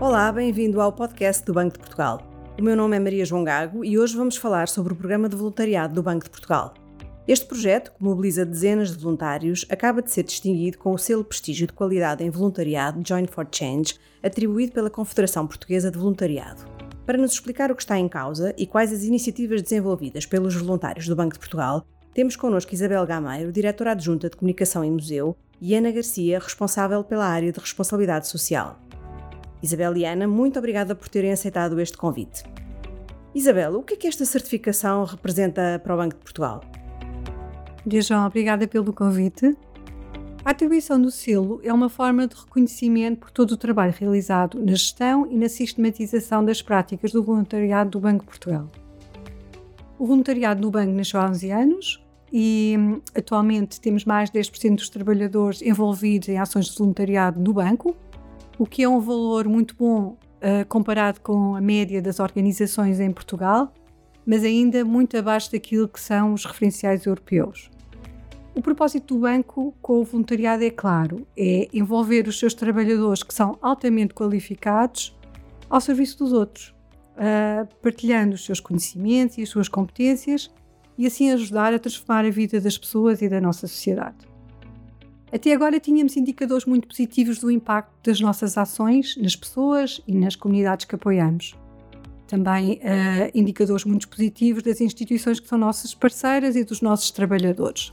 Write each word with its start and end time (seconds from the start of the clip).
Olá, 0.00 0.30
bem-vindo 0.30 0.80
ao 0.80 0.92
podcast 0.92 1.44
do 1.44 1.52
Banco 1.52 1.72
de 1.72 1.80
Portugal. 1.80 2.22
O 2.56 2.62
meu 2.62 2.76
nome 2.76 2.96
é 2.96 3.00
Maria 3.00 3.24
João 3.24 3.42
Gago 3.42 3.84
e 3.84 3.98
hoje 3.98 4.16
vamos 4.16 4.36
falar 4.36 4.68
sobre 4.68 4.92
o 4.92 4.96
programa 4.96 5.28
de 5.28 5.34
voluntariado 5.34 5.92
do 5.92 6.04
Banco 6.04 6.22
de 6.22 6.30
Portugal. 6.30 6.72
Este 7.26 7.44
projeto, 7.44 7.90
que 7.90 8.04
mobiliza 8.04 8.46
dezenas 8.46 8.92
de 8.92 9.02
voluntários, 9.02 9.66
acaba 9.68 10.00
de 10.00 10.12
ser 10.12 10.22
distinguido 10.22 10.78
com 10.78 10.92
o 10.92 10.98
selo 10.98 11.24
Prestígio 11.24 11.66
de 11.66 11.72
Qualidade 11.72 12.22
em 12.22 12.30
Voluntariado 12.30 13.02
Join 13.04 13.26
for 13.26 13.44
Change, 13.50 13.96
atribuído 14.22 14.70
pela 14.70 14.88
Confederação 14.88 15.48
Portuguesa 15.48 15.90
de 15.90 15.98
Voluntariado. 15.98 16.64
Para 17.04 17.18
nos 17.18 17.32
explicar 17.32 17.72
o 17.72 17.74
que 17.74 17.82
está 17.82 17.98
em 17.98 18.08
causa 18.08 18.54
e 18.56 18.68
quais 18.68 18.92
as 18.92 19.02
iniciativas 19.02 19.62
desenvolvidas 19.62 20.24
pelos 20.24 20.54
voluntários 20.54 21.08
do 21.08 21.16
Banco 21.16 21.32
de 21.32 21.40
Portugal, 21.40 21.84
temos 22.14 22.36
connosco 22.36 22.72
Isabel 22.72 23.04
Gameiro, 23.04 23.50
diretora 23.50 23.90
adjunta 23.92 24.30
de 24.30 24.36
Comunicação 24.36 24.84
e 24.84 24.90
Museu, 24.92 25.36
e 25.60 25.74
Ana 25.74 25.90
Garcia, 25.90 26.38
responsável 26.38 27.02
pela 27.02 27.26
área 27.26 27.50
de 27.50 27.58
responsabilidade 27.58 28.28
social. 28.28 28.78
Isabel 29.62 29.96
e 29.96 30.04
Ana, 30.04 30.28
muito 30.28 30.58
obrigada 30.58 30.94
por 30.94 31.08
terem 31.08 31.32
aceitado 31.32 31.80
este 31.80 31.96
convite. 31.96 32.44
Isabel, 33.34 33.76
o 33.76 33.82
que 33.82 33.94
é 33.94 33.96
que 33.96 34.06
esta 34.06 34.24
certificação 34.24 35.04
representa 35.04 35.80
para 35.82 35.94
o 35.94 35.96
Banco 35.96 36.14
de 36.14 36.20
Portugal? 36.20 36.62
João, 37.86 38.26
obrigada 38.26 38.66
pelo 38.66 38.92
convite. 38.92 39.56
A 40.44 40.50
atribuição 40.50 41.00
do 41.00 41.10
selo 41.10 41.60
é 41.62 41.72
uma 41.72 41.88
forma 41.88 42.26
de 42.26 42.34
reconhecimento 42.34 43.20
por 43.20 43.30
todo 43.30 43.52
o 43.52 43.56
trabalho 43.56 43.94
realizado 43.96 44.58
na 44.58 44.72
gestão 44.72 45.30
e 45.30 45.36
na 45.36 45.48
sistematização 45.48 46.44
das 46.44 46.62
práticas 46.62 47.12
do 47.12 47.22
voluntariado 47.22 47.90
do 47.90 48.00
Banco 48.00 48.20
de 48.20 48.26
Portugal. 48.26 48.70
O 49.98 50.06
voluntariado 50.06 50.62
no 50.62 50.70
banco 50.70 50.92
nasceu 50.92 51.20
há 51.20 51.28
11 51.28 51.50
anos 51.50 52.04
e 52.32 52.76
atualmente 53.14 53.80
temos 53.80 54.04
mais 54.04 54.30
de 54.30 54.38
10% 54.38 54.76
dos 54.76 54.88
trabalhadores 54.88 55.60
envolvidos 55.60 56.28
em 56.28 56.38
ações 56.38 56.66
de 56.66 56.78
voluntariado 56.78 57.40
no 57.40 57.52
banco, 57.52 57.96
o 58.58 58.66
que 58.66 58.82
é 58.82 58.88
um 58.88 59.00
valor 59.00 59.48
muito 59.48 59.76
bom 59.76 60.16
uh, 60.38 60.66
comparado 60.68 61.20
com 61.20 61.54
a 61.54 61.60
média 61.60 62.02
das 62.02 62.18
organizações 62.18 62.98
em 62.98 63.12
Portugal, 63.12 63.72
mas 64.26 64.42
ainda 64.42 64.84
muito 64.84 65.16
abaixo 65.16 65.52
daquilo 65.52 65.88
que 65.88 66.00
são 66.00 66.34
os 66.34 66.44
referenciais 66.44 67.06
europeus. 67.06 67.70
O 68.54 68.60
propósito 68.60 69.14
do 69.14 69.20
banco 69.20 69.72
com 69.80 70.00
o 70.00 70.04
voluntariado 70.04 70.64
é 70.64 70.70
claro: 70.70 71.24
é 71.36 71.68
envolver 71.72 72.26
os 72.26 72.38
seus 72.38 72.52
trabalhadores 72.52 73.22
que 73.22 73.32
são 73.32 73.56
altamente 73.62 74.12
qualificados 74.12 75.16
ao 75.70 75.80
serviço 75.80 76.18
dos 76.18 76.32
outros, 76.32 76.74
uh, 77.14 77.68
partilhando 77.80 78.34
os 78.34 78.44
seus 78.44 78.58
conhecimentos 78.58 79.38
e 79.38 79.42
as 79.42 79.48
suas 79.48 79.68
competências 79.68 80.50
e 80.96 81.06
assim 81.06 81.30
ajudar 81.30 81.72
a 81.72 81.78
transformar 81.78 82.24
a 82.24 82.30
vida 82.30 82.60
das 82.60 82.76
pessoas 82.76 83.22
e 83.22 83.28
da 83.28 83.40
nossa 83.40 83.68
sociedade. 83.68 84.26
Até 85.32 85.52
agora 85.52 85.78
tínhamos 85.78 86.16
indicadores 86.16 86.64
muito 86.64 86.88
positivos 86.88 87.38
do 87.38 87.50
impacto 87.50 87.92
das 88.02 88.20
nossas 88.20 88.56
ações 88.56 89.16
nas 89.16 89.36
pessoas 89.36 90.00
e 90.06 90.14
nas 90.14 90.36
comunidades 90.36 90.86
que 90.86 90.94
apoiamos. 90.94 91.54
Também 92.26 92.74
uh, 92.74 93.30
indicadores 93.34 93.84
muito 93.84 94.08
positivos 94.08 94.62
das 94.62 94.80
instituições 94.80 95.40
que 95.40 95.48
são 95.48 95.58
nossas 95.58 95.94
parceiras 95.94 96.56
e 96.56 96.64
dos 96.64 96.80
nossos 96.80 97.10
trabalhadores 97.10 97.92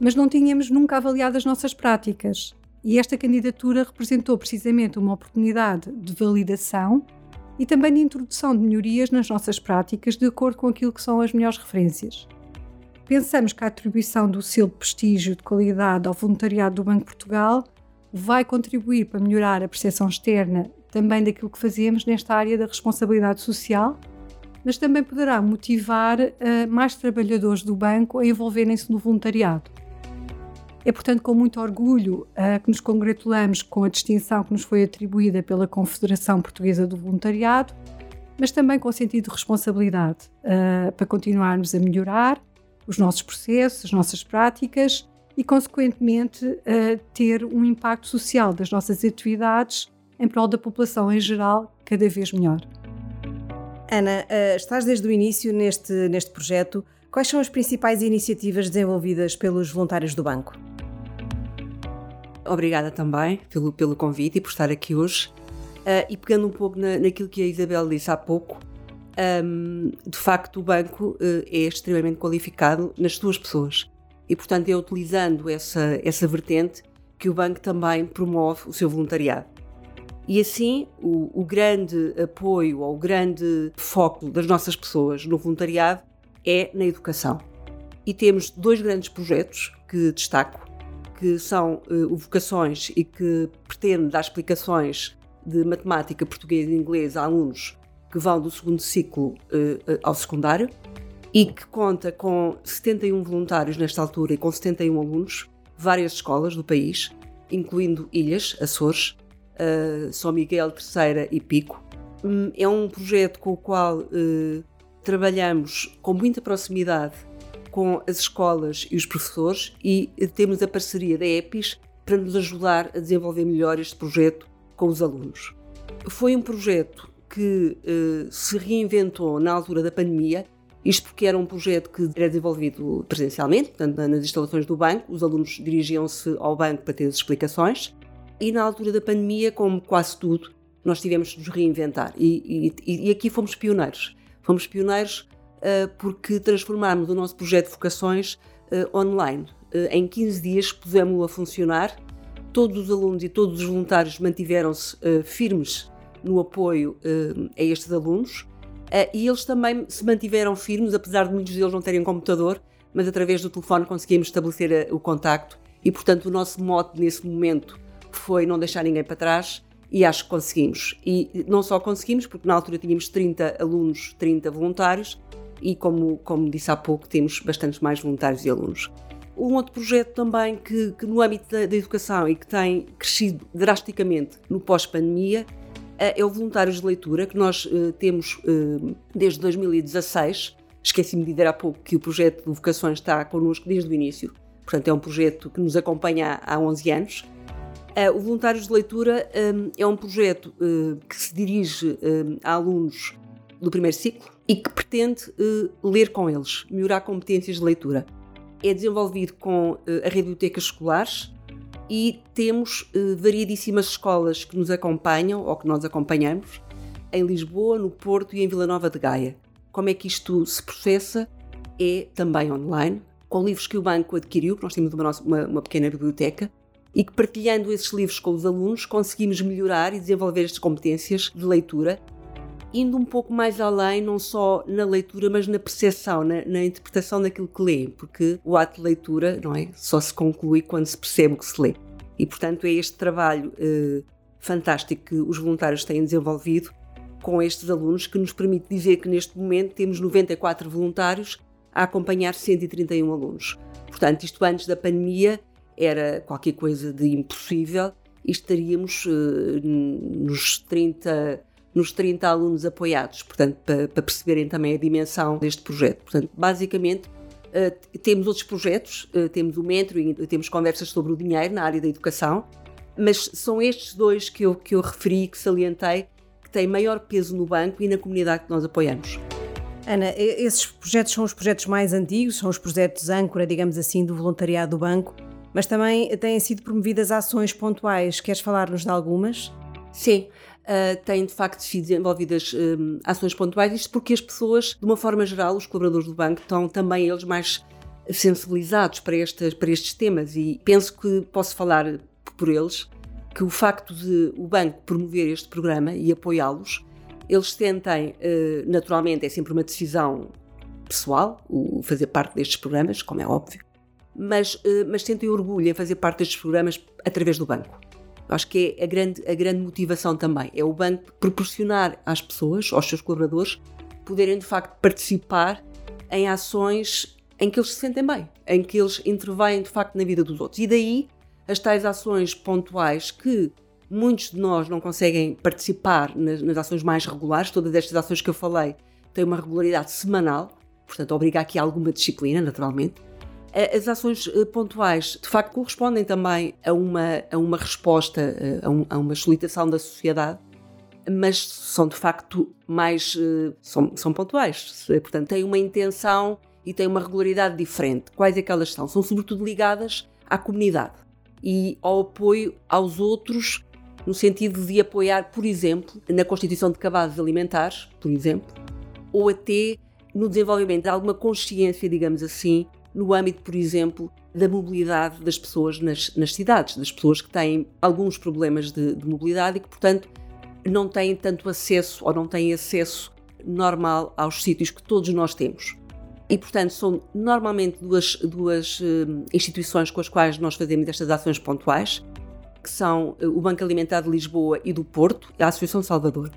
mas 0.00 0.14
não 0.14 0.28
tínhamos 0.28 0.70
nunca 0.70 0.96
avaliado 0.96 1.36
as 1.36 1.44
nossas 1.44 1.74
práticas. 1.74 2.54
E 2.84 2.98
esta 2.98 3.18
candidatura 3.18 3.82
representou 3.82 4.38
precisamente 4.38 4.98
uma 4.98 5.12
oportunidade 5.12 5.90
de 5.92 6.14
validação 6.14 7.04
e 7.58 7.66
também 7.66 7.92
de 7.92 8.00
introdução 8.00 8.56
de 8.56 8.62
melhorias 8.62 9.10
nas 9.10 9.28
nossas 9.28 9.58
práticas 9.58 10.16
de 10.16 10.26
acordo 10.26 10.56
com 10.56 10.68
aquilo 10.68 10.92
que 10.92 11.02
são 11.02 11.20
as 11.20 11.32
melhores 11.32 11.58
referências. 11.58 12.28
Pensamos 13.08 13.54
que 13.54 13.64
a 13.64 13.68
atribuição 13.68 14.30
do 14.30 14.42
selo 14.42 14.68
de 14.68 14.74
prestígio 14.74 15.34
de 15.34 15.42
qualidade 15.42 16.06
ao 16.06 16.12
voluntariado 16.12 16.74
do 16.74 16.84
Banco 16.84 16.98
de 16.98 17.04
Portugal 17.06 17.64
vai 18.12 18.44
contribuir 18.44 19.06
para 19.06 19.18
melhorar 19.18 19.62
a 19.62 19.68
percepção 19.68 20.08
externa 20.08 20.70
também 20.90 21.24
daquilo 21.24 21.48
que 21.48 21.58
fazemos 21.58 22.04
nesta 22.04 22.34
área 22.34 22.58
da 22.58 22.66
responsabilidade 22.66 23.40
social, 23.40 23.98
mas 24.62 24.76
também 24.76 25.02
poderá 25.02 25.40
motivar 25.40 26.20
uh, 26.20 26.32
mais 26.68 26.96
trabalhadores 26.96 27.62
do 27.62 27.74
banco 27.74 28.18
a 28.18 28.26
envolverem-se 28.26 28.92
no 28.92 28.98
voluntariado. 28.98 29.70
É, 30.84 30.92
portanto, 30.92 31.22
com 31.22 31.32
muito 31.32 31.60
orgulho 31.62 32.26
uh, 32.32 32.62
que 32.62 32.68
nos 32.68 32.80
congratulamos 32.80 33.62
com 33.62 33.84
a 33.84 33.88
distinção 33.88 34.44
que 34.44 34.52
nos 34.52 34.64
foi 34.64 34.84
atribuída 34.84 35.42
pela 35.42 35.66
Confederação 35.66 36.42
Portuguesa 36.42 36.86
do 36.86 36.96
Voluntariado, 36.96 37.72
mas 38.38 38.50
também 38.50 38.78
com 38.78 38.92
sentido 38.92 39.24
de 39.24 39.30
responsabilidade 39.30 40.30
uh, 40.44 40.92
para 40.92 41.06
continuarmos 41.06 41.74
a 41.74 41.78
melhorar 41.78 42.38
os 42.88 42.98
nossos 42.98 43.22
processos, 43.22 43.84
as 43.84 43.92
nossas 43.92 44.24
práticas 44.24 45.08
e, 45.36 45.44
consequentemente, 45.44 46.44
uh, 46.44 46.98
ter 47.14 47.44
um 47.44 47.64
impacto 47.64 48.08
social 48.08 48.52
das 48.52 48.70
nossas 48.70 49.04
atividades 49.04 49.88
em 50.18 50.26
prol 50.26 50.48
da 50.48 50.58
população 50.58 51.12
em 51.12 51.20
geral 51.20 51.72
cada 51.84 52.08
vez 52.08 52.32
melhor. 52.32 52.60
Ana, 53.90 54.26
estás 54.54 54.84
desde 54.84 55.06
o 55.06 55.10
início 55.10 55.52
neste, 55.52 55.92
neste 56.08 56.30
projeto. 56.30 56.84
Quais 57.10 57.28
são 57.28 57.40
as 57.40 57.48
principais 57.48 58.02
iniciativas 58.02 58.68
desenvolvidas 58.68 59.34
pelos 59.34 59.70
voluntários 59.70 60.14
do 60.14 60.22
banco? 60.22 60.52
Obrigada 62.44 62.90
também 62.90 63.40
pelo, 63.48 63.72
pelo 63.72 63.96
convite 63.96 64.38
e 64.38 64.40
por 64.40 64.50
estar 64.50 64.70
aqui 64.70 64.94
hoje. 64.94 65.32
Uh, 65.78 66.04
e 66.10 66.16
pegando 66.16 66.46
um 66.46 66.50
pouco 66.50 66.78
na, 66.78 66.98
naquilo 66.98 67.28
que 67.28 67.42
a 67.42 67.46
Isabel 67.46 67.88
disse 67.88 68.10
há 68.10 68.16
pouco, 68.16 68.58
um, 69.18 69.90
de 70.06 70.16
facto 70.16 70.60
o 70.60 70.62
banco 70.62 71.16
uh, 71.20 71.44
é 71.46 71.58
extremamente 71.58 72.18
qualificado 72.18 72.92
nas 72.96 73.16
suas 73.16 73.36
pessoas. 73.36 73.90
E, 74.28 74.36
portanto, 74.36 74.68
é 74.68 74.76
utilizando 74.76 75.48
essa, 75.48 75.98
essa 76.04 76.26
vertente 76.26 76.82
que 77.18 77.28
o 77.28 77.34
banco 77.34 77.60
também 77.60 78.06
promove 78.06 78.68
o 78.68 78.72
seu 78.72 78.88
voluntariado. 78.88 79.46
E 80.28 80.40
assim, 80.40 80.86
o, 81.02 81.40
o 81.40 81.44
grande 81.44 82.14
apoio 82.22 82.80
ou 82.80 82.94
o 82.94 82.98
grande 82.98 83.72
foco 83.76 84.30
das 84.30 84.46
nossas 84.46 84.76
pessoas 84.76 85.24
no 85.24 85.38
voluntariado 85.38 86.02
é 86.46 86.70
na 86.74 86.84
educação. 86.84 87.38
E 88.04 88.12
temos 88.12 88.50
dois 88.50 88.80
grandes 88.80 89.08
projetos 89.08 89.72
que 89.88 90.12
destaco 90.12 90.68
que 91.18 91.38
são 91.38 91.82
uh, 91.90 92.14
vocações 92.14 92.92
e 92.94 93.02
que 93.02 93.48
pretende 93.66 94.10
dar 94.10 94.20
explicações 94.20 95.16
de 95.44 95.64
matemática, 95.64 96.24
português 96.24 96.68
e 96.68 96.74
inglês 96.74 97.16
a 97.16 97.24
alunos 97.24 97.77
que 98.10 98.18
vão 98.18 98.40
do 98.40 98.50
segundo 98.50 98.80
ciclo 98.80 99.34
uh, 99.52 99.98
ao 100.02 100.14
secundário 100.14 100.68
e 101.32 101.46
que 101.46 101.66
conta 101.66 102.10
com 102.10 102.56
71 102.64 103.22
voluntários 103.22 103.76
nesta 103.76 104.00
altura 104.00 104.34
e 104.34 104.36
com 104.36 104.50
71 104.50 104.98
alunos, 104.98 105.48
várias 105.76 106.14
escolas 106.14 106.56
do 106.56 106.64
país, 106.64 107.10
incluindo 107.50 108.08
ilhas, 108.12 108.56
Açores, 108.60 109.16
uh, 109.54 110.12
São 110.12 110.32
Miguel, 110.32 110.70
Terceira 110.70 111.28
e 111.30 111.40
Pico. 111.40 111.82
Um, 112.24 112.50
é 112.56 112.66
um 112.66 112.88
projeto 112.88 113.38
com 113.38 113.52
o 113.52 113.56
qual 113.56 113.98
uh, 113.98 114.64
trabalhamos 115.02 115.96
com 116.02 116.14
muita 116.14 116.40
proximidade 116.40 117.14
com 117.70 118.02
as 118.08 118.18
escolas 118.18 118.88
e 118.90 118.96
os 118.96 119.06
professores 119.06 119.76
e 119.84 120.10
temos 120.34 120.62
a 120.62 120.68
parceria 120.68 121.16
da 121.16 121.26
EPIS 121.26 121.78
para 122.04 122.16
nos 122.16 122.34
ajudar 122.34 122.90
a 122.94 122.98
desenvolver 122.98 123.44
melhor 123.44 123.78
este 123.78 123.94
projeto 123.94 124.48
com 124.74 124.88
os 124.88 125.02
alunos. 125.02 125.54
Foi 126.08 126.34
um 126.34 126.42
projeto 126.42 127.07
que 127.28 127.76
uh, 127.84 128.32
se 128.32 128.56
reinventou 128.58 129.38
na 129.38 129.52
altura 129.52 129.82
da 129.82 129.90
pandemia, 129.90 130.46
isto 130.84 131.08
porque 131.08 131.26
era 131.26 131.36
um 131.36 131.44
projeto 131.44 131.90
que 131.90 132.08
era 132.16 132.28
desenvolvido 132.28 133.04
presencialmente, 133.08 133.70
portanto, 133.70 133.96
nas 133.96 134.24
instalações 134.24 134.64
do 134.64 134.76
banco, 134.76 135.12
os 135.12 135.22
alunos 135.22 135.50
dirigiam-se 135.50 136.36
ao 136.38 136.56
banco 136.56 136.82
para 136.82 136.94
ter 136.94 137.06
as 137.06 137.16
explicações, 137.16 137.94
e 138.40 138.52
na 138.52 138.62
altura 138.62 138.92
da 138.92 139.00
pandemia, 139.00 139.50
como 139.50 139.80
quase 139.80 140.16
tudo, 140.16 140.52
nós 140.84 141.00
tivemos 141.00 141.28
de 141.28 141.38
nos 141.38 141.48
reinventar. 141.48 142.14
E, 142.16 142.72
e, 142.86 143.08
e 143.08 143.10
aqui 143.10 143.28
fomos 143.28 143.54
pioneiros. 143.54 144.16
Fomos 144.42 144.66
pioneiros 144.66 145.28
eh, 145.60 145.88
porque 145.98 146.38
transformámos 146.38 147.08
o 147.08 147.14
nosso 147.14 147.34
projeto 147.36 147.66
de 147.66 147.72
vocações 147.72 148.38
eh, 148.70 148.88
online. 148.94 149.46
Eh, 149.72 149.88
em 149.90 150.06
15 150.06 150.40
dias 150.40 150.72
pusemos-lo 150.72 151.24
a 151.24 151.28
funcionar, 151.28 151.96
todos 152.52 152.78
os 152.78 152.90
alunos 152.90 153.22
e 153.24 153.28
todos 153.28 153.60
os 153.60 153.66
voluntários 153.66 154.18
mantiveram-se 154.18 154.96
firmes 155.24 155.90
no 156.22 156.40
apoio 156.40 156.96
a 157.56 157.62
estes 157.62 157.92
alunos 157.92 158.46
e 159.12 159.26
eles 159.26 159.44
também 159.44 159.84
se 159.88 160.04
mantiveram 160.04 160.56
firmes, 160.56 160.94
apesar 160.94 161.26
de 161.26 161.34
muitos 161.34 161.54
deles 161.54 161.72
não 161.72 161.82
terem 161.82 162.02
computador, 162.02 162.60
mas 162.92 163.06
através 163.06 163.42
do 163.42 163.50
telefone 163.50 163.84
conseguimos 163.84 164.28
estabelecer 164.28 164.88
o 164.90 164.98
contacto 164.98 165.58
e, 165.84 165.92
portanto, 165.92 166.26
o 166.26 166.30
nosso 166.30 166.62
mote 166.62 166.98
nesse 167.00 167.26
momento 167.26 167.78
foi 168.10 168.46
não 168.46 168.58
deixar 168.58 168.82
ninguém 168.82 169.04
para 169.04 169.16
trás 169.16 169.64
e 169.90 170.04
acho 170.04 170.24
que 170.24 170.30
conseguimos. 170.30 170.98
E 171.04 171.44
não 171.46 171.62
só 171.62 171.78
conseguimos, 171.80 172.26
porque 172.26 172.46
na 172.46 172.54
altura 172.54 172.78
tínhamos 172.78 173.08
30 173.08 173.56
alunos, 173.60 174.14
30 174.18 174.50
voluntários, 174.50 175.20
e, 175.60 175.74
como, 175.74 176.18
como 176.18 176.48
disse 176.50 176.70
há 176.70 176.76
pouco, 176.76 177.08
temos 177.08 177.40
bastantes 177.40 177.80
mais 177.80 178.00
voluntários 178.00 178.44
e 178.44 178.50
alunos. 178.50 178.90
Um 179.36 179.54
outro 179.54 179.72
projeto 179.72 180.14
também 180.14 180.56
que, 180.56 180.92
que 180.92 181.06
no 181.06 181.20
âmbito 181.20 181.48
da, 181.50 181.66
da, 181.66 181.76
educação 181.76 182.28
e 182.28 182.34
que 182.34 182.46
tem 182.46 182.86
crescido 182.98 183.46
drasticamente 183.54 184.38
no 184.48 184.60
pós-pandemia 184.60 185.46
é 185.98 186.24
o 186.24 186.30
Voluntários 186.30 186.80
de 186.80 186.86
Leitura, 186.86 187.26
que 187.26 187.36
nós 187.36 187.64
uh, 187.66 187.92
temos 187.92 188.40
uh, 188.44 188.96
desde 189.14 189.40
2016. 189.40 190.56
Esqueci-me 190.82 191.24
de 191.24 191.32
dizer 191.32 191.46
há 191.46 191.52
pouco 191.52 191.80
que 191.80 191.96
o 191.96 192.00
projeto 192.00 192.44
de 192.44 192.54
vocações 192.54 192.98
está 192.98 193.24
connosco 193.24 193.68
desde 193.68 193.90
o 193.90 193.92
início, 193.92 194.32
portanto, 194.64 194.88
é 194.88 194.92
um 194.92 194.98
projeto 194.98 195.50
que 195.50 195.60
nos 195.60 195.76
acompanha 195.76 196.40
há 196.46 196.58
11 196.58 196.90
anos. 196.90 197.24
Uh, 197.90 198.16
o 198.16 198.20
Voluntários 198.20 198.68
de 198.68 198.72
Leitura 198.72 199.28
um, 199.34 199.72
é 199.76 199.84
um 199.84 199.96
projeto 199.96 200.54
que 201.08 201.16
se 201.16 201.34
dirige 201.34 201.98
a 202.44 202.52
alunos 202.52 203.14
do 203.60 203.70
primeiro 203.70 203.96
ciclo 203.96 204.30
e 204.46 204.54
que 204.54 204.70
pretende 204.70 205.34
ler 205.82 206.12
com 206.12 206.30
eles, 206.30 206.64
melhorar 206.70 207.00
competências 207.00 207.56
de 207.56 207.64
leitura. 207.64 208.06
É 208.62 208.72
desenvolvido 208.72 209.34
com 209.34 209.78
a 209.86 210.08
rede 210.08 210.10
de 210.10 210.22
bibliotecas 210.22 210.64
escolares 210.64 211.32
e 211.88 212.20
temos 212.34 212.90
variedíssimas 213.18 213.86
escolas 213.86 214.44
que 214.44 214.56
nos 214.56 214.70
acompanham 214.70 215.44
ou 215.44 215.56
que 215.56 215.66
nós 215.66 215.84
acompanhamos 215.84 216.60
em 217.12 217.24
Lisboa, 217.24 217.78
no 217.78 217.90
Porto 217.90 218.36
e 218.36 218.42
em 218.42 218.48
Vila 218.48 218.66
Nova 218.66 218.90
de 218.90 218.98
Gaia. 218.98 219.36
Como 219.72 219.88
é 219.88 219.94
que 219.94 220.06
isto 220.06 220.44
se 220.44 220.62
processa? 220.62 221.28
É 221.80 222.06
também 222.14 222.52
online, 222.52 223.00
com 223.28 223.44
livros 223.44 223.66
que 223.66 223.78
o 223.78 223.82
banco 223.82 224.16
adquiriu, 224.16 224.58
nós 224.60 224.74
temos 224.74 224.92
uma, 224.92 225.10
uma, 225.24 225.46
uma 225.46 225.62
pequena 225.62 225.88
biblioteca, 225.88 226.50
e 226.94 227.04
que 227.04 227.12
partilhando 227.12 227.72
esses 227.72 227.92
livros 227.92 228.18
com 228.18 228.32
os 228.32 228.44
alunos 228.44 228.84
conseguimos 228.84 229.40
melhorar 229.40 229.94
e 229.94 230.00
desenvolver 230.00 230.44
estas 230.44 230.58
competências 230.58 231.30
de 231.34 231.44
leitura, 231.44 232.00
indo 232.72 232.96
um 232.96 233.04
pouco 233.04 233.32
mais 233.32 233.60
além, 233.60 234.02
não 234.02 234.18
só 234.18 234.64
na 234.66 234.84
leitura, 234.84 235.30
mas 235.30 235.46
na 235.46 235.58
percepção, 235.58 236.22
na, 236.22 236.44
na 236.44 236.64
interpretação 236.64 237.20
daquilo 237.20 237.48
que 237.48 237.62
lê, 237.62 237.88
porque 237.88 238.38
o 238.44 238.56
ato 238.56 238.76
de 238.76 238.82
leitura 238.82 239.40
não 239.42 239.54
é, 239.54 239.68
só 239.74 240.00
se 240.00 240.12
conclui 240.12 240.62
quando 240.62 240.86
se 240.86 240.96
percebe 240.96 241.34
o 241.34 241.36
que 241.36 241.46
se 241.46 241.60
lê. 241.60 241.74
E, 242.18 242.26
portanto, 242.26 242.66
é 242.66 242.70
este 242.70 242.96
trabalho 242.96 243.52
eh, 243.58 244.02
fantástico 244.38 245.04
que 245.04 245.14
os 245.14 245.38
voluntários 245.38 245.84
têm 245.84 246.02
desenvolvido 246.02 246.70
com 247.22 247.40
estes 247.40 247.70
alunos 247.70 248.06
que 248.06 248.18
nos 248.18 248.32
permite 248.32 248.66
dizer 248.68 248.96
que 248.96 249.08
neste 249.08 249.38
momento 249.38 249.74
temos 249.74 250.00
94 250.00 250.68
voluntários 250.68 251.38
a 251.72 251.84
acompanhar 251.84 252.34
131 252.34 253.12
alunos. 253.12 253.58
Portanto, 253.86 254.24
isto 254.24 254.44
antes 254.44 254.66
da 254.66 254.76
pandemia 254.76 255.40
era 255.76 256.20
qualquer 256.20 256.52
coisa 256.52 256.92
de 256.92 257.08
impossível 257.08 257.92
e 258.24 258.32
estaríamos 258.32 259.06
uh, 259.06 259.60
nos 259.62 260.58
30 260.58 261.40
nos 261.74 261.92
30 261.92 262.28
alunos 262.28 262.64
apoiados, 262.64 263.22
portanto, 263.22 263.56
para, 263.64 263.88
para, 263.88 264.02
perceberem 264.02 264.48
também 264.48 264.74
a 264.74 264.78
dimensão 264.78 265.38
deste 265.38 265.62
projeto. 265.62 266.02
Portanto, 266.02 266.30
basicamente, 266.36 267.08
uh, 267.08 267.98
temos 267.98 268.26
outros 268.26 268.44
projetos, 268.44 269.08
uh, 269.14 269.28
temos 269.28 269.56
o 269.56 269.62
mentoring, 269.62 270.14
temos 270.14 270.48
conversas 270.48 270.88
sobre 270.88 271.12
o 271.12 271.16
dinheiro 271.16 271.54
na 271.54 271.62
área 271.62 271.80
da 271.80 271.88
educação, 271.88 272.44
mas 272.96 273.30
são 273.32 273.62
estes 273.62 273.94
dois 273.94 274.28
que 274.28 274.44
eu, 274.44 274.54
que 274.54 274.74
eu 274.74 274.80
referi, 274.80 275.28
que 275.28 275.38
salientei, 275.38 276.06
que 276.42 276.50
têm 276.50 276.66
maior 276.66 276.98
peso 277.00 277.36
no 277.36 277.46
banco 277.46 277.82
e 277.82 277.88
na 277.88 277.96
comunidade 277.96 278.44
que 278.44 278.50
nós 278.50 278.64
apoiamos. 278.64 279.18
Ana, 279.86 280.12
esses 280.16 280.66
projetos 280.66 281.12
são 281.12 281.24
os 281.24 281.32
projetos 281.32 281.64
mais 281.66 281.94
antigos, 281.94 282.36
são 282.36 282.50
os 282.50 282.58
projetos 282.58 283.08
âncora, 283.08 283.46
digamos 283.46 283.78
assim, 283.78 284.04
do 284.04 284.14
voluntariado 284.14 284.72
do 284.72 284.78
banco, 284.78 285.14
mas 285.54 285.64
também 285.64 286.14
têm 286.18 286.38
sido 286.40 286.62
promovidas 286.62 287.10
ações 287.10 287.52
pontuais. 287.52 288.20
Queres 288.20 288.40
falar-nos 288.40 288.82
de 288.82 288.90
algumas? 288.90 289.52
Sim. 289.92 290.26
Uh, 290.68 291.02
têm 291.02 291.24
de 291.24 291.32
facto 291.32 291.60
sido 291.60 291.82
desenvolvidas 291.82 292.52
um, 292.52 293.00
ações 293.02 293.32
pontuais, 293.32 293.72
isto 293.72 293.90
porque 293.90 294.12
as 294.12 294.20
pessoas, 294.20 294.76
de 294.78 294.84
uma 294.84 294.98
forma 294.98 295.24
geral, 295.24 295.56
os 295.56 295.66
colaboradores 295.66 296.06
do 296.06 296.14
banco, 296.14 296.42
estão 296.42 296.68
também 296.68 297.08
eles 297.08 297.24
mais 297.24 297.64
sensibilizados 298.10 299.00
para, 299.00 299.16
estas, 299.16 299.54
para 299.54 299.70
estes 299.70 299.94
temas 299.94 300.36
e 300.36 300.60
penso 300.64 300.94
que 300.98 301.22
posso 301.32 301.56
falar 301.56 301.98
por 302.36 302.50
eles 302.50 302.86
que 303.34 303.42
o 303.42 303.48
facto 303.48 303.94
de 303.94 304.32
o 304.36 304.46
banco 304.46 304.82
promover 304.84 305.28
este 305.28 305.48
programa 305.48 305.94
e 305.94 306.12
apoiá-los, 306.12 306.84
eles 307.28 307.54
tentem, 307.54 308.10
uh, 308.10 308.70
naturalmente, 308.70 309.24
é 309.24 309.28
sempre 309.30 309.54
uma 309.54 309.64
decisão 309.64 310.28
pessoal, 310.86 311.40
o 311.48 311.82
fazer 311.82 312.08
parte 312.08 312.34
destes 312.34 312.56
programas, 312.56 313.00
como 313.00 313.20
é 313.20 313.26
óbvio, 313.26 313.60
mas, 314.18 314.60
eh, 314.64 314.84
mas 314.84 315.02
sentem 315.02 315.28
orgulho 315.28 315.68
em 315.68 315.74
fazer 315.74 315.94
parte 315.94 316.18
destes 316.18 316.40
programas 316.40 316.84
através 317.04 317.38
do 317.38 317.46
banco. 317.46 317.78
Acho 318.28 318.48
que 318.48 318.76
é 318.78 318.84
a 318.84 318.86
grande, 318.86 319.22
a 319.26 319.34
grande 319.34 319.60
motivação 319.60 320.16
também. 320.16 320.50
É 320.54 320.62
o 320.62 320.72
banco 320.72 321.12
proporcionar 321.18 322.00
às 322.04 322.20
pessoas, 322.20 322.70
aos 322.72 322.86
seus 322.86 323.00
colaboradores, 323.00 323.60
poderem 324.04 324.38
de 324.38 324.44
facto 324.44 324.78
participar 324.80 325.64
em 326.10 326.28
ações 326.28 327.16
em 327.40 327.50
que 327.50 327.58
eles 327.58 327.70
se 327.70 327.80
sentem 327.80 328.04
bem, 328.04 328.28
em 328.46 328.62
que 328.62 328.78
eles 328.78 329.00
intervêm 329.06 329.62
de 329.62 329.68
facto 329.68 329.96
na 329.96 330.04
vida 330.04 330.24
dos 330.24 330.40
outros. 330.40 330.58
E 330.58 330.66
daí 330.66 331.08
as 331.46 331.58
tais 331.58 331.84
ações 331.84 332.34
pontuais 332.34 333.10
que 333.10 333.52
muitos 333.90 334.30
de 334.30 334.38
nós 334.38 334.68
não 334.68 334.80
conseguem 334.80 335.34
participar 335.34 336.14
nas, 336.16 336.42
nas 336.42 336.58
ações 336.58 336.82
mais 336.82 337.06
regulares, 337.06 337.50
todas 337.50 337.74
estas 337.74 337.94
ações 337.96 338.20
que 338.20 338.28
eu 338.28 338.34
falei 338.34 338.76
têm 339.14 339.24
uma 339.24 339.36
regularidade 339.36 339.90
semanal, 339.90 340.58
portanto, 340.86 341.12
obriga 341.12 341.40
aqui 341.40 341.58
alguma 341.58 341.92
disciplina, 341.92 342.40
naturalmente. 342.40 343.07
As 343.52 343.88
ações 343.88 344.28
eh, 344.28 344.44
pontuais, 344.44 345.18
de 345.20 345.28
facto, 345.28 345.54
correspondem 345.54 346.04
também 346.04 346.54
a 346.64 346.72
uma, 346.72 347.24
a 347.30 347.38
uma 347.38 347.56
resposta, 347.56 348.20
eh, 348.20 348.60
a, 348.62 348.68
um, 348.68 348.86
a 348.88 348.98
uma 348.98 349.14
solicitação 349.14 349.68
da 349.68 349.78
sociedade, 349.78 350.38
mas 351.10 351.48
são 351.48 351.88
de 351.88 351.96
facto 351.96 352.54
mais. 352.66 353.16
Eh, 353.18 353.54
são, 353.62 353.92
são 353.96 354.12
pontuais. 354.12 354.86
Portanto, 355.02 355.28
têm 355.28 355.44
uma 355.44 355.56
intenção 355.56 356.38
e 356.64 356.74
têm 356.74 356.86
uma 356.86 357.00
regularidade 357.00 357.56
diferente. 357.56 358.10
Quais 358.14 358.36
é 358.36 358.42
que 358.42 358.52
elas 358.52 358.72
são? 358.72 358.86
São 358.86 359.02
sobretudo 359.02 359.44
ligadas 359.44 360.06
à 360.28 360.36
comunidade 360.36 360.94
e 361.42 361.78
ao 361.80 362.00
apoio 362.00 362.54
aos 362.68 363.00
outros, 363.00 363.64
no 364.06 364.12
sentido 364.12 364.64
de 364.64 364.80
apoiar, 364.80 365.30
por 365.30 365.44
exemplo, 365.44 366.00
na 366.08 366.24
constituição 366.24 366.70
de 366.70 366.78
cabazes 366.78 367.18
alimentares, 367.18 367.88
por 368.00 368.10
exemplo, 368.10 368.52
ou 369.12 369.28
até 369.28 369.76
no 370.14 370.28
desenvolvimento 370.28 370.84
de 370.84 370.88
alguma 370.88 371.14
consciência, 371.14 371.88
digamos 371.88 372.22
assim, 372.22 372.66
no 372.94 373.12
âmbito, 373.12 373.42
por 373.42 373.54
exemplo, 373.54 374.10
da 374.34 374.48
mobilidade 374.48 375.22
das 375.22 375.38
pessoas 375.38 375.80
nas, 375.80 376.14
nas 376.16 376.34
cidades, 376.34 376.76
das 376.76 376.92
pessoas 376.92 377.20
que 377.20 377.30
têm 377.30 377.66
alguns 377.80 378.16
problemas 378.18 378.70
de, 378.70 378.94
de, 378.94 379.06
mobilidade 379.06 379.58
e 379.58 379.60
que, 379.60 379.68
portanto, 379.68 380.08
não 380.64 380.88
têm 380.88 381.14
tanto 381.14 381.48
acesso 381.48 382.04
ou 382.04 382.12
não 382.12 382.26
têm 382.26 382.52
acesso 382.52 383.12
normal 383.44 384.12
aos 384.16 384.42
sítios 384.42 384.70
que 384.70 384.82
todos 384.82 385.08
nós 385.10 385.34
temos. 385.34 385.76
E, 386.28 386.36
portanto, 386.36 386.70
são 386.70 387.02
normalmente 387.14 387.78
duas, 387.80 388.16
duas 388.16 388.80
uh, 388.80 389.24
instituições 389.32 389.90
com 389.90 390.00
as 390.00 390.08
quais 390.08 390.38
nós 390.38 390.54
fazemos 390.56 390.86
estas 390.88 391.10
ações 391.10 391.38
pontuais, 391.38 392.04
que 392.62 392.68
são 392.68 393.16
uh, 393.22 393.28
o 393.28 393.40
Banco 393.40 393.64
Alimentar 393.64 394.02
de 394.02 394.10
Lisboa 394.10 394.60
e 394.62 394.72
do 394.72 394.84
Porto 394.84 395.32
e 395.38 395.42
a 395.42 395.48
Associação 395.48 395.82
Salvador. 395.82 396.30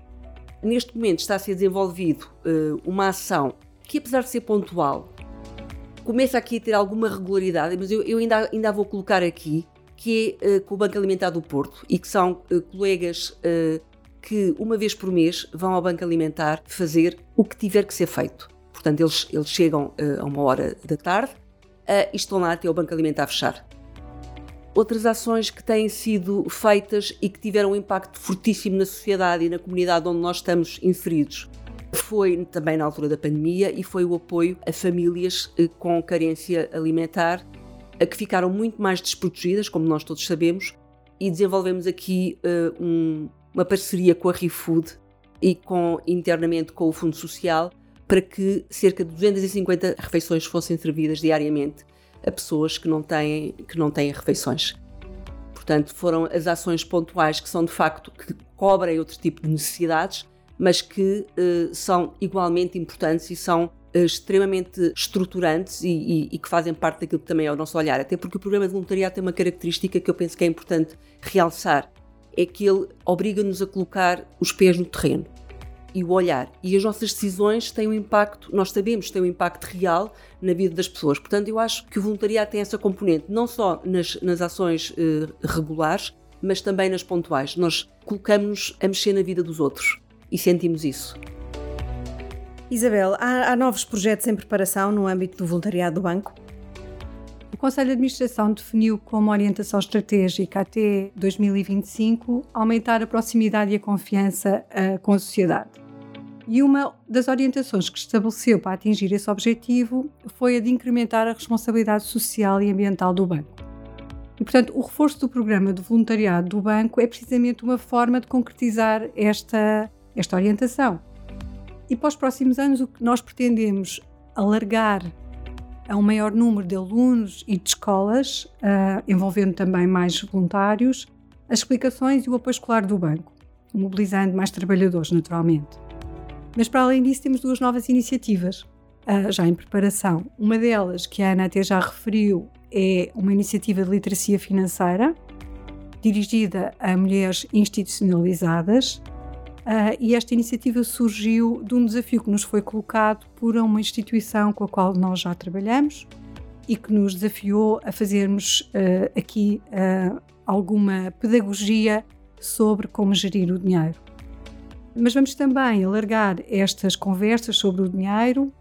Neste 0.64 0.96
momento 0.96 1.20
está 1.20 1.36
a 1.36 1.40
ser 1.40 1.56
desenvolvido 1.56 2.28
uh, 2.46 2.82
uma 2.86 3.10
ação 3.10 3.54
que, 3.84 3.98
apesar 3.98 4.22
de 4.22 4.30
ser 4.30 4.42
pontual, 4.42 5.10
começa 6.04 6.38
aqui 6.38 6.58
a 6.58 6.60
ter 6.60 6.74
alguma 6.74 7.10
regularidade, 7.10 7.78
mas 7.78 7.92
eu, 7.92 8.02
eu 8.04 8.18
ainda, 8.18 8.50
ainda 8.52 8.72
vou 8.72 8.86
colocar 8.86 9.24
aqui, 9.24 9.66
que 9.96 10.38
é 10.42 10.58
uh, 10.58 10.62
com 10.62 10.76
o 10.76 10.78
Banco 10.78 10.98
Alimentar 10.98 11.30
do 11.30 11.42
Porto 11.42 11.86
e 11.88 11.98
que 11.98 12.08
são 12.08 12.42
uh, 12.52 12.62
colegas 12.62 13.30
uh, 13.30 13.82
que 14.22 14.56
uma 14.58 14.78
vez 14.78 14.94
por 14.94 15.12
mês 15.12 15.48
vão 15.54 15.74
ao 15.74 15.82
Banco 15.82 16.04
Alimentar 16.04 16.62
fazer 16.66 17.18
o 17.36 17.44
que 17.44 17.56
tiver 17.56 17.86
que 17.86 17.94
ser 17.94 18.08
feito. 18.08 18.50
Portanto, 18.74 19.00
eles, 19.00 19.28
eles 19.32 19.50
chegam 19.50 19.94
a 20.20 20.24
uma 20.24 20.42
hora 20.42 20.76
da 20.84 20.98
tarde 20.98 21.32
e 22.12 22.16
estão 22.16 22.40
lá 22.40 22.54
até 22.54 22.70
o 22.70 22.74
Banco 22.74 22.94
Alimentar 22.94 23.28
fechar. 23.28 23.68
Outras 24.74 25.06
ações 25.06 25.50
que 25.50 25.64
têm 25.64 25.90
sido 25.90 26.48
feitas 26.50 27.16
e 27.22 27.30
que 27.30 27.40
tiveram 27.40 27.72
um 27.72 27.76
impacto 27.76 28.18
fortíssimo 28.18 28.78
na 28.78 28.86
sociedade 28.86 29.46
e 29.46 29.50
na 29.50 29.60
comunidade 29.60 30.08
onde 30.08 30.20
nós 30.20 30.38
estamos 30.38 30.80
inseridos 30.82 31.50
foi 31.94 32.46
também 32.46 32.78
na 32.78 32.86
altura 32.86 33.10
da 33.10 33.18
pandemia 33.18 33.72
e 33.72 33.84
foi 33.84 34.06
o 34.06 34.16
apoio 34.16 34.58
a 34.68 34.72
famílias 34.72 35.52
eh, 35.58 35.68
com 35.80 36.02
carência 36.02 36.70
alimentar, 36.74 37.46
a 38.00 38.06
que 38.06 38.16
ficaram 38.16 38.50
muito 38.50 38.82
mais 38.82 39.02
desprotegidas, 39.02 39.70
como 39.70 39.86
nós 39.86 40.04
todos 40.04 40.26
sabemos, 40.26 40.76
e 41.20 41.30
desenvolvemos 41.30 41.86
aqui 41.86 42.40
uh, 42.44 42.84
um, 42.84 43.30
uma 43.54 43.64
parceria 43.64 44.16
com 44.16 44.30
a 44.30 44.32
ReFood 44.32 44.98
e 45.42 45.54
com, 45.54 46.00
internamente 46.08 46.72
com 46.72 46.88
o 46.88 46.92
Fundo 46.92 47.16
Social 47.16 47.72
para 48.08 48.22
que 48.22 48.66
cerca 48.70 49.06
de 49.06 49.12
250 49.14 49.96
refeições 49.98 50.46
fossem 50.46 50.78
servidas 50.78 51.20
diariamente 51.20 51.86
a 52.26 52.32
pessoas 52.32 52.78
que 52.78 52.88
não 52.88 53.02
têm, 53.02 53.54
que 53.68 53.78
não 53.78 53.90
têm 53.90 54.12
refeições. 54.12 54.76
Portanto, 55.54 55.94
foram 55.94 56.26
as 56.26 56.48
ações 56.48 56.84
pontuais 56.84 57.40
que 57.40 57.48
são 57.48 57.64
de 57.64 57.72
facto 57.72 58.12
que 58.12 58.34
cobrem 58.56 59.00
outro 59.00 59.18
tipo 59.18 59.42
de 59.42 59.48
necessidades 59.48 60.28
mas 60.62 60.80
que 60.80 61.26
uh, 61.40 61.74
são 61.74 62.14
igualmente 62.22 62.78
importantes 62.78 63.32
e 63.32 63.36
são 63.36 63.66
uh, 63.66 63.98
extremamente 63.98 64.94
estruturantes 64.96 65.82
e, 65.82 65.90
e, 65.90 66.30
e, 66.34 66.38
que 66.38 66.48
fazem 66.48 66.72
parte 66.72 67.00
daquilo 67.00 67.20
que 67.20 67.26
também 67.26 67.48
é 67.48 67.52
o 67.52 67.56
nosso 67.56 67.76
olhar. 67.80 68.00
Até 68.00 68.16
porque 68.16 68.38
o 68.38 68.40
programa 68.40 68.68
de 68.68 68.72
voluntariado 68.72 69.16
tem 69.16 69.24
uma 69.24 69.34
característica 69.34 70.00
que 70.00 70.08
eu 70.08 70.14
penso 70.14 70.38
que 70.38 70.44
é 70.44 70.48
importante 70.48 70.96
realçar: 71.20 71.92
é 72.38 72.46
que 72.46 72.64
ele 72.64 72.88
obriga-nos 73.04 73.60
a 73.60 73.66
colocar 73.66 74.24
os 74.40 74.52
pés 74.52 74.78
no 74.78 74.86
terreno 74.86 75.26
e 75.96 76.04
o 76.04 76.12
olhar. 76.12 76.52
E 76.62 76.78
as 76.78 76.84
nossas 76.84 77.12
decisões 77.12 77.72
têm 77.72 77.88
um 77.88 77.94
impacto, 77.94 78.56
nós 78.56 78.72
sabemos 78.72 79.08
que 79.08 79.14
têm 79.14 79.24
um 79.24 79.26
impacto 79.26 79.66
real 79.66 80.14
na 80.40 80.54
vida 80.54 80.76
das 80.76 80.88
pessoas. 80.88 81.18
Portanto, 81.18 81.48
eu 81.48 81.58
acho 81.58 81.88
que 81.88 81.98
o 81.98 82.04
voluntariado 82.04 82.52
tem 82.52 82.62
essa 82.62 82.78
componente, 82.78 83.26
não 83.28 83.48
só 83.48 83.82
nas, 83.84 84.22
nas 84.22 84.44
ações 84.44 84.92
uh, 84.92 85.34
regulares, 85.44 86.14
mas 86.40 86.62
também 86.62 86.88
nas 86.88 87.02
pontuais. 87.02 87.56
Nós 87.58 87.90
colocamos-nos 88.06 88.78
a 88.80 88.88
mexer 88.88 89.12
na 89.12 89.24
vida 89.24 89.42
dos 89.42 89.60
outros 89.60 90.01
e 90.32 90.38
sentimos 90.38 90.86
isso. 90.86 91.16
Isabel, 92.70 93.16
há, 93.20 93.52
há 93.52 93.56
novos 93.56 93.84
projetos 93.84 94.28
em 94.28 94.36
preparação 94.36 94.92
no 94.92 95.06
âmbito 95.06 95.38
do 95.38 95.46
voluntariado 95.46 95.96
do 95.96 96.02
banco? 96.02 96.34
Conselho 97.62 97.90
de 97.90 97.94
Administração 97.94 98.54
definiu 98.54 98.98
como 98.98 99.30
orientação 99.30 99.80
estratégica 99.80 100.62
até 100.62 101.12
2025 101.16 102.42
aumentar 102.52 103.04
a 103.04 103.06
proximidade 103.06 103.72
e 103.72 103.76
a 103.76 103.80
confiança 103.80 104.66
uh, 104.72 105.00
com 105.00 105.14
a 105.14 105.20
sociedade. 105.20 105.70
E 106.48 106.64
uma 106.64 106.96
das 107.08 107.28
orientações 107.28 107.88
que 107.88 108.00
estabeleceu 108.00 108.60
para 108.60 108.74
atingir 108.74 109.14
esse 109.14 109.30
objetivo 109.30 110.10
foi 110.40 110.58
a 110.58 110.60
de 110.60 110.72
incrementar 110.72 111.28
a 111.28 111.34
responsabilidade 111.34 112.04
social 112.06 112.60
e 112.64 112.72
ambiental 112.72 113.14
do 113.14 113.28
banco. 113.28 113.56
E, 114.40 114.44
portanto, 114.44 114.74
o 114.76 114.82
reforço 114.82 115.20
do 115.20 115.30
programa 115.30 115.72
de 115.72 115.84
voluntariado 115.84 116.50
do 116.50 116.62
banco 116.62 117.00
é 117.00 117.06
precisamente 117.06 117.64
uma 117.64 117.78
forma 117.78 118.20
de 118.20 118.26
concretizar 118.26 119.08
esta, 119.16 119.88
esta 120.16 120.36
orientação. 120.36 121.00
E 121.90 121.96
para 121.96 122.10
os 122.10 122.16
próximos 122.16 122.58
anos, 122.58 122.80
o 122.80 122.88
que 122.88 123.04
nós 123.04 123.22
pretendemos 123.22 124.00
alargar 124.36 125.04
a 125.90 125.96
um 125.98 126.02
maior 126.02 126.32
número 126.32 126.66
de 126.66 126.76
alunos 126.76 127.44
e 127.48 127.58
de 127.58 127.70
escolas, 127.70 128.46
uh, 128.46 129.04
envolvendo 129.08 129.54
também 129.54 129.86
mais 129.88 130.22
voluntários, 130.22 131.08
as 131.50 131.60
explicações 131.60 132.26
e 132.26 132.30
o 132.30 132.36
apoio 132.36 132.52
escolar 132.52 132.86
do 132.86 132.98
banco, 132.98 133.34
mobilizando 133.74 134.36
mais 134.36 134.52
trabalhadores, 134.52 135.12
naturalmente. 135.12 135.78
Mas, 136.56 136.70
para 136.70 136.82
além 136.82 137.04
disso, 137.04 137.24
temos 137.24 137.42
duas 137.42 137.60
novas 137.60 137.90
iniciativas 137.90 138.62
uh, 138.62 139.32
já 139.32 139.46
em 139.46 139.54
preparação. 139.54 140.26
Uma 140.40 140.58
delas, 140.58 141.06
que 141.06 141.22
a 141.22 141.34
Ana 141.34 141.46
até 141.46 141.62
já 141.62 141.80
referiu, 141.80 142.48
é 142.72 143.12
uma 143.14 143.34
iniciativa 143.34 143.84
de 143.84 143.90
literacia 143.90 144.40
financeira 144.40 145.14
dirigida 146.02 146.74
a 146.80 146.98
mulheres 146.98 147.46
institucionalizadas. 147.54 149.02
Uh, 149.62 149.96
e 150.00 150.16
esta 150.16 150.34
iniciativa 150.34 150.84
surgiu 150.84 151.62
de 151.64 151.76
um 151.76 151.86
desafio 151.86 152.24
que 152.24 152.32
nos 152.32 152.42
foi 152.42 152.62
colocado 152.62 153.28
por 153.36 153.56
uma 153.56 153.80
instituição 153.80 154.52
com 154.52 154.64
a 154.64 154.68
qual 154.68 154.94
nós 154.94 155.20
já 155.20 155.36
trabalhamos 155.36 156.08
e 156.68 156.76
que 156.76 156.92
nos 156.92 157.14
desafiou 157.14 157.80
a 157.84 157.92
fazermos 157.92 158.62
uh, 158.74 159.18
aqui 159.18 159.62
uh, 159.68 160.20
alguma 160.48 161.12
pedagogia 161.20 162.04
sobre 162.40 162.88
como 162.88 163.14
gerir 163.14 163.52
o 163.52 163.60
dinheiro. 163.60 164.00
Mas 164.96 165.14
vamos 165.14 165.36
também 165.36 165.84
alargar 165.84 166.38
estas 166.50 166.96
conversas 166.96 167.56
sobre 167.58 167.84
o 167.84 167.90
dinheiro 167.90 168.52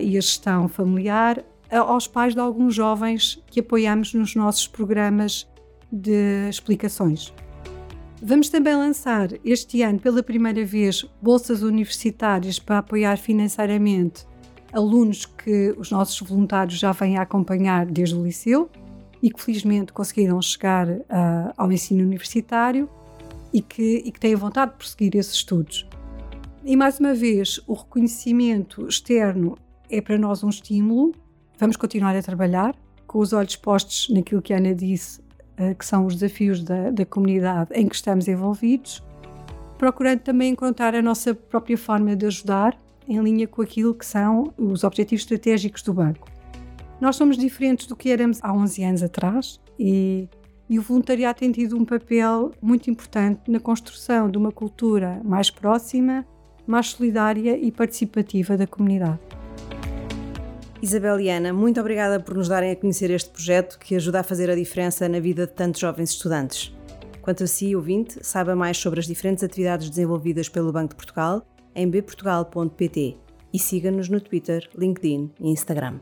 e 0.00 0.16
a 0.16 0.20
gestão 0.20 0.68
familiar 0.68 1.44
aos 1.70 2.06
pais 2.06 2.32
de 2.32 2.40
alguns 2.40 2.74
jovens 2.74 3.42
que 3.48 3.60
apoiamos 3.60 4.14
nos 4.14 4.36
nossos 4.36 4.68
programas 4.68 5.48
de 5.90 6.48
explicações. 6.48 7.34
Vamos 8.20 8.48
também 8.48 8.74
lançar 8.74 9.28
este 9.44 9.82
ano, 9.82 10.00
pela 10.00 10.22
primeira 10.22 10.64
vez, 10.64 11.04
bolsas 11.22 11.62
universitárias 11.62 12.58
para 12.58 12.78
apoiar 12.78 13.16
financeiramente 13.16 14.26
alunos 14.72 15.24
que 15.24 15.74
os 15.78 15.90
nossos 15.90 16.20
voluntários 16.20 16.78
já 16.78 16.92
vêm 16.92 17.16
a 17.16 17.22
acompanhar 17.22 17.86
desde 17.86 18.14
o 18.14 18.24
liceu 18.24 18.68
e 19.22 19.30
que 19.30 19.42
felizmente 19.42 19.92
conseguiram 19.92 20.40
chegar 20.42 20.88
uh, 20.88 21.04
ao 21.56 21.70
ensino 21.72 22.02
universitário 22.02 22.88
e 23.52 23.62
que, 23.62 24.02
e 24.04 24.12
que 24.12 24.20
têm 24.20 24.34
vontade 24.34 24.72
de 24.72 24.78
prosseguir 24.78 25.16
esses 25.16 25.34
estudos. 25.34 25.88
E 26.64 26.76
mais 26.76 26.98
uma 26.98 27.14
vez, 27.14 27.60
o 27.66 27.72
reconhecimento 27.72 28.86
externo 28.86 29.56
é 29.88 30.00
para 30.00 30.18
nós 30.18 30.42
um 30.42 30.48
estímulo 30.48 31.14
Vamos 31.58 31.76
continuar 31.76 32.14
a 32.14 32.22
trabalhar 32.22 32.76
com 33.04 33.18
os 33.18 33.32
olhos 33.32 33.56
postos 33.56 34.08
naquilo 34.10 34.40
que 34.40 34.54
a 34.54 34.58
Ana 34.58 34.72
disse, 34.72 35.20
que 35.78 35.84
são 35.84 36.06
os 36.06 36.14
desafios 36.14 36.62
da, 36.62 36.90
da 36.90 37.04
comunidade 37.04 37.70
em 37.74 37.88
que 37.88 37.94
estamos 37.94 38.28
envolvidos, 38.28 39.02
procurando 39.76 40.20
também 40.20 40.52
encontrar 40.52 40.94
a 40.94 41.02
nossa 41.02 41.34
própria 41.34 41.76
forma 41.76 42.14
de 42.16 42.26
ajudar 42.26 42.76
em 43.08 43.18
linha 43.20 43.46
com 43.46 43.62
aquilo 43.62 43.94
que 43.94 44.04
são 44.04 44.52
os 44.58 44.84
objetivos 44.84 45.22
estratégicos 45.22 45.82
do 45.82 45.94
banco. 45.94 46.28
Nós 47.00 47.16
somos 47.16 47.38
diferentes 47.38 47.86
do 47.86 47.96
que 47.96 48.10
éramos 48.10 48.38
há 48.42 48.52
11 48.52 48.84
anos 48.84 49.02
atrás 49.02 49.60
e, 49.78 50.28
e 50.68 50.78
o 50.78 50.82
voluntariado 50.82 51.38
tem 51.38 51.52
tido 51.52 51.76
um 51.76 51.84
papel 51.84 52.50
muito 52.60 52.90
importante 52.90 53.50
na 53.50 53.60
construção 53.60 54.28
de 54.30 54.36
uma 54.36 54.50
cultura 54.50 55.20
mais 55.24 55.50
próxima, 55.50 56.26
mais 56.66 56.88
solidária 56.88 57.56
e 57.56 57.70
participativa 57.70 58.56
da 58.56 58.66
comunidade. 58.66 59.37
Isabel 60.80 61.18
e 61.18 61.28
Ana, 61.28 61.52
muito 61.52 61.80
obrigada 61.80 62.20
por 62.20 62.36
nos 62.36 62.48
darem 62.48 62.70
a 62.70 62.76
conhecer 62.76 63.10
este 63.10 63.30
projeto 63.30 63.78
que 63.80 63.96
ajuda 63.96 64.20
a 64.20 64.22
fazer 64.22 64.48
a 64.48 64.54
diferença 64.54 65.08
na 65.08 65.18
vida 65.18 65.44
de 65.44 65.52
tantos 65.52 65.80
jovens 65.80 66.10
estudantes. 66.10 66.72
Quanto 67.20 67.42
a 67.42 67.46
si, 67.48 67.74
ouvinte, 67.74 68.18
saiba 68.22 68.54
mais 68.54 68.78
sobre 68.78 69.00
as 69.00 69.06
diferentes 69.06 69.42
atividades 69.42 69.90
desenvolvidas 69.90 70.48
pelo 70.48 70.72
Banco 70.72 70.90
de 70.90 70.96
Portugal 70.96 71.44
em 71.74 71.90
bportugal.pt 71.90 73.16
e 73.52 73.58
siga-nos 73.58 74.08
no 74.08 74.20
Twitter, 74.20 74.68
LinkedIn 74.76 75.32
e 75.40 75.50
Instagram. 75.50 75.98